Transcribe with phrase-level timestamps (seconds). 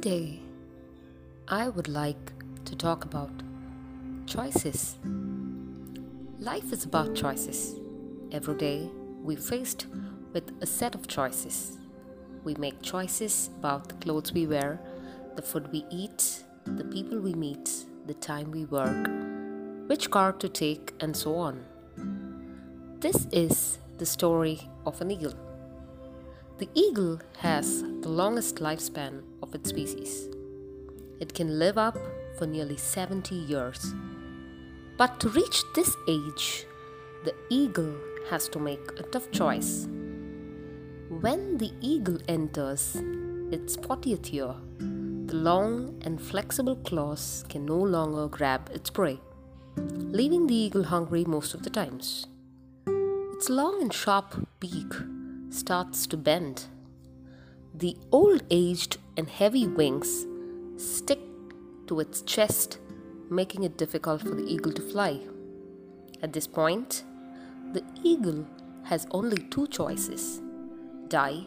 [0.00, 0.40] Today,
[1.46, 2.32] I would like
[2.64, 3.30] to talk about
[4.24, 4.96] choices.
[6.38, 7.74] Life is about choices.
[8.32, 8.88] Every day,
[9.22, 9.88] we're faced
[10.32, 11.76] with a set of choices.
[12.44, 14.80] We make choices about the clothes we wear,
[15.36, 17.70] the food we eat, the people we meet,
[18.06, 19.06] the time we work,
[19.86, 21.62] which car to take, and so on.
[23.00, 25.49] This is the story of an eagle.
[26.60, 30.28] The eagle has the longest lifespan of its species.
[31.18, 31.96] It can live up
[32.36, 33.94] for nearly 70 years.
[34.98, 36.66] But to reach this age,
[37.24, 37.94] the eagle
[38.28, 39.88] has to make a tough choice.
[41.08, 42.94] When the eagle enters
[43.50, 49.18] its 40th year, the long and flexible claws can no longer grab its prey,
[49.78, 52.26] leaving the eagle hungry most of the times.
[52.86, 54.92] Its long and sharp beak
[55.50, 56.66] starts to bend.
[57.74, 60.26] The old aged and heavy wings
[60.76, 61.20] stick
[61.86, 62.78] to its chest,
[63.28, 65.20] making it difficult for the eagle to fly.
[66.22, 67.04] At this point,
[67.72, 68.46] the eagle
[68.84, 70.40] has only two choices
[71.08, 71.44] die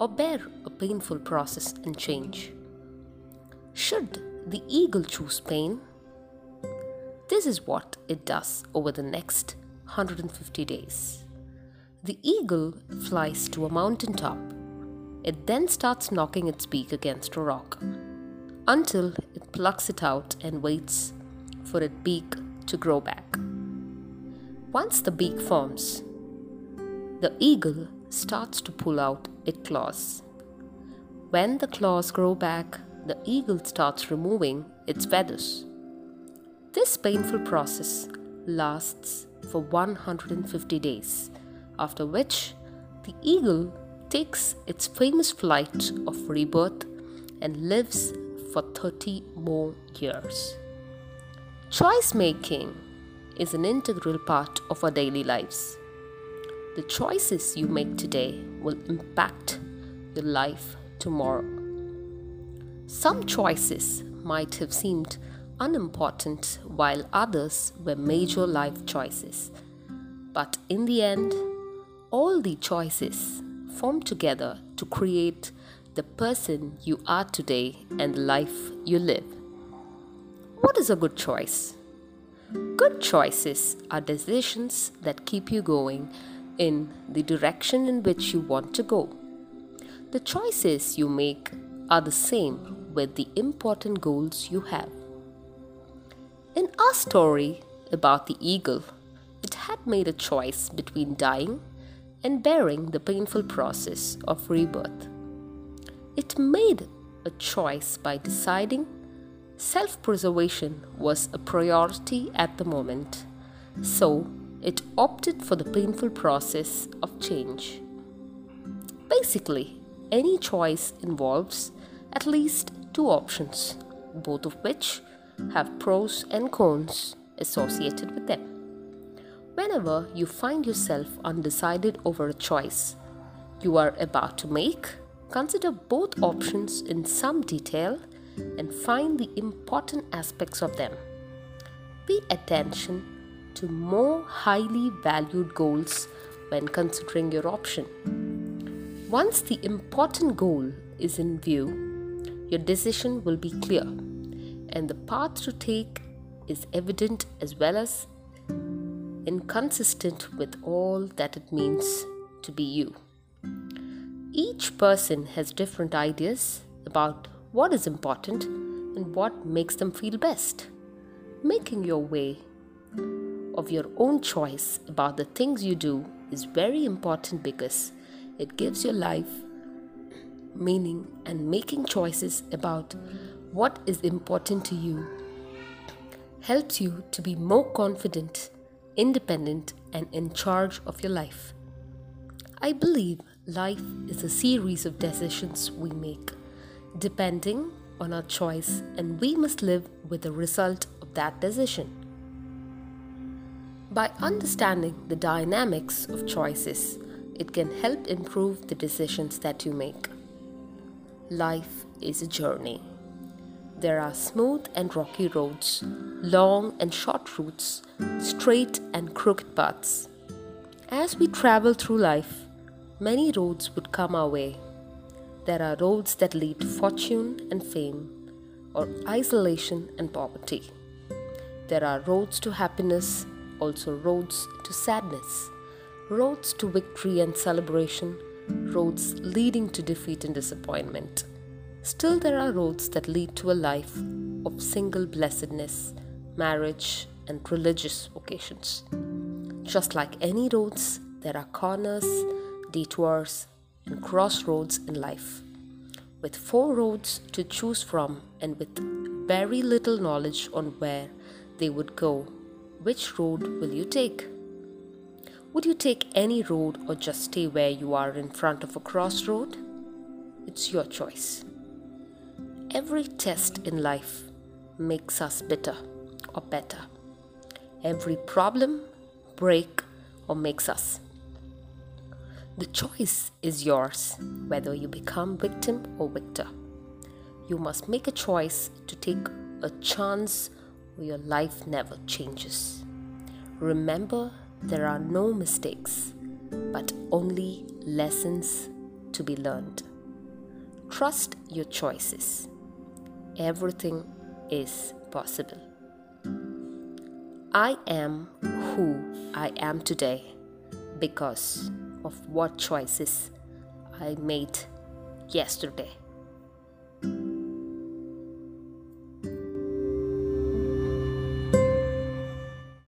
[0.00, 2.52] or bear a painful process and change.
[3.74, 5.80] Should the eagle choose pain?
[7.28, 11.25] This is what it does over the next 150 days.
[12.04, 12.74] The eagle
[13.08, 14.38] flies to a mountain top.
[15.24, 17.78] It then starts knocking its beak against a rock
[18.68, 21.12] until it plucks it out and waits
[21.64, 22.34] for its beak
[22.66, 23.38] to grow back.
[24.72, 26.02] Once the beak forms,
[27.20, 30.22] the eagle starts to pull out its claws.
[31.30, 35.64] When the claws grow back, the eagle starts removing its feathers.
[36.72, 38.08] This painful process
[38.46, 41.30] lasts for 150 days,
[41.78, 42.54] after which
[43.04, 43.72] the eagle
[44.08, 46.84] takes its famous flight of rebirth
[47.40, 48.12] and lives
[48.52, 50.56] for 30 more years.
[51.70, 52.74] Choice making
[53.38, 55.76] is an integral part of our daily lives.
[56.76, 59.58] The choices you make today will impact
[60.14, 61.44] your life tomorrow.
[62.86, 65.18] Some choices might have seemed
[65.58, 69.50] unimportant while others were major life choices.
[70.32, 71.34] But in the end,
[72.10, 73.42] all the choices
[73.78, 75.50] form together to create
[75.94, 79.24] the person you are today and the life you live.
[80.60, 81.74] What is a good choice?
[82.76, 86.10] Good choices are decisions that keep you going
[86.58, 89.08] in the direction in which you want to go.
[90.12, 91.50] The choices you make
[91.90, 94.90] are the same with the important goals you have.
[96.54, 97.60] In our story
[97.92, 98.84] about the eagle,
[99.42, 101.60] it had made a choice between dying
[102.26, 105.06] and bearing the painful process of rebirth.
[106.16, 106.88] It made
[107.24, 108.84] a choice by deciding
[109.58, 113.24] self preservation was a priority at the moment,
[113.80, 114.26] so
[114.60, 117.80] it opted for the painful process of change.
[119.08, 121.70] Basically, any choice involves
[122.12, 123.76] at least two options,
[124.14, 125.00] both of which
[125.52, 128.55] have pros and cons associated with them.
[129.56, 132.94] Whenever you find yourself undecided over a choice
[133.62, 134.86] you are about to make,
[135.30, 137.98] consider both options in some detail
[138.58, 140.92] and find the important aspects of them.
[142.06, 146.06] Pay attention to more highly valued goals
[146.50, 147.86] when considering your option.
[149.08, 151.66] Once the important goal is in view,
[152.50, 153.86] your decision will be clear
[154.74, 156.02] and the path to take
[156.46, 158.06] is evident as well as
[159.26, 162.06] inconsistent with all that it means
[162.42, 162.94] to be you.
[164.32, 170.68] Each person has different ideas about what is important and what makes them feel best.
[171.42, 172.38] Making your way
[173.56, 177.92] of your own choice about the things you do is very important because
[178.38, 179.28] it gives your life
[180.54, 182.94] meaning and making choices about
[183.52, 185.06] what is important to you
[186.40, 188.50] helps you to be more confident,
[188.96, 191.52] independent, and in charge of your life.
[192.60, 196.32] I believe life is a series of decisions we make,
[196.98, 197.70] depending
[198.00, 201.90] on our choice, and we must live with the result of that decision.
[203.90, 206.98] By understanding the dynamics of choices,
[207.34, 210.08] it can help improve the decisions that you make.
[211.30, 212.80] Life is a journey.
[213.78, 215.82] There are smooth and rocky roads,
[216.22, 217.82] long and short routes,
[218.20, 220.08] straight and crooked paths.
[220.88, 222.46] As we travel through life,
[223.00, 224.56] many roads would come our way.
[225.44, 228.30] There are roads that lead to fortune and fame,
[228.72, 230.62] or isolation and poverty.
[231.68, 233.26] There are roads to happiness,
[233.60, 235.50] also roads to sadness,
[236.08, 238.16] roads to victory and celebration,
[238.48, 241.24] roads leading to defeat and disappointment.
[241.86, 243.96] Still, there are roads that lead to a life
[244.44, 245.94] of single blessedness,
[246.34, 248.82] marriage, and religious vocations.
[249.62, 252.04] Just like any roads, there are corners,
[252.72, 253.46] detours,
[253.86, 255.42] and crossroads in life.
[256.22, 258.76] With four roads to choose from and with
[259.28, 261.08] very little knowledge on where
[261.58, 262.26] they would go,
[262.82, 264.26] which road will you take?
[265.52, 268.80] Would you take any road or just stay where you are in front of a
[268.80, 269.56] crossroad?
[270.48, 271.44] It's your choice.
[272.76, 274.24] Every test in life
[274.76, 275.74] makes us bitter
[276.34, 276.76] or better.
[277.82, 278.82] Every problem,
[279.34, 279.82] break,
[280.28, 281.00] or makes us.
[282.58, 286.48] The choice is yours whether you become victim or victor.
[287.48, 289.26] You must make a choice to take
[289.62, 290.50] a chance
[290.98, 292.84] or your life never changes.
[293.58, 294.30] Remember,
[294.62, 296.12] there are no mistakes,
[296.74, 298.68] but only lessons
[299.12, 299.82] to be learned.
[300.90, 302.48] Trust your choices.
[303.38, 304.04] Everything
[304.50, 305.60] is possible.
[307.52, 310.24] I am who I am today
[310.98, 311.70] because
[312.04, 313.30] of what choices
[314.00, 314.58] I made
[315.28, 315.90] yesterday.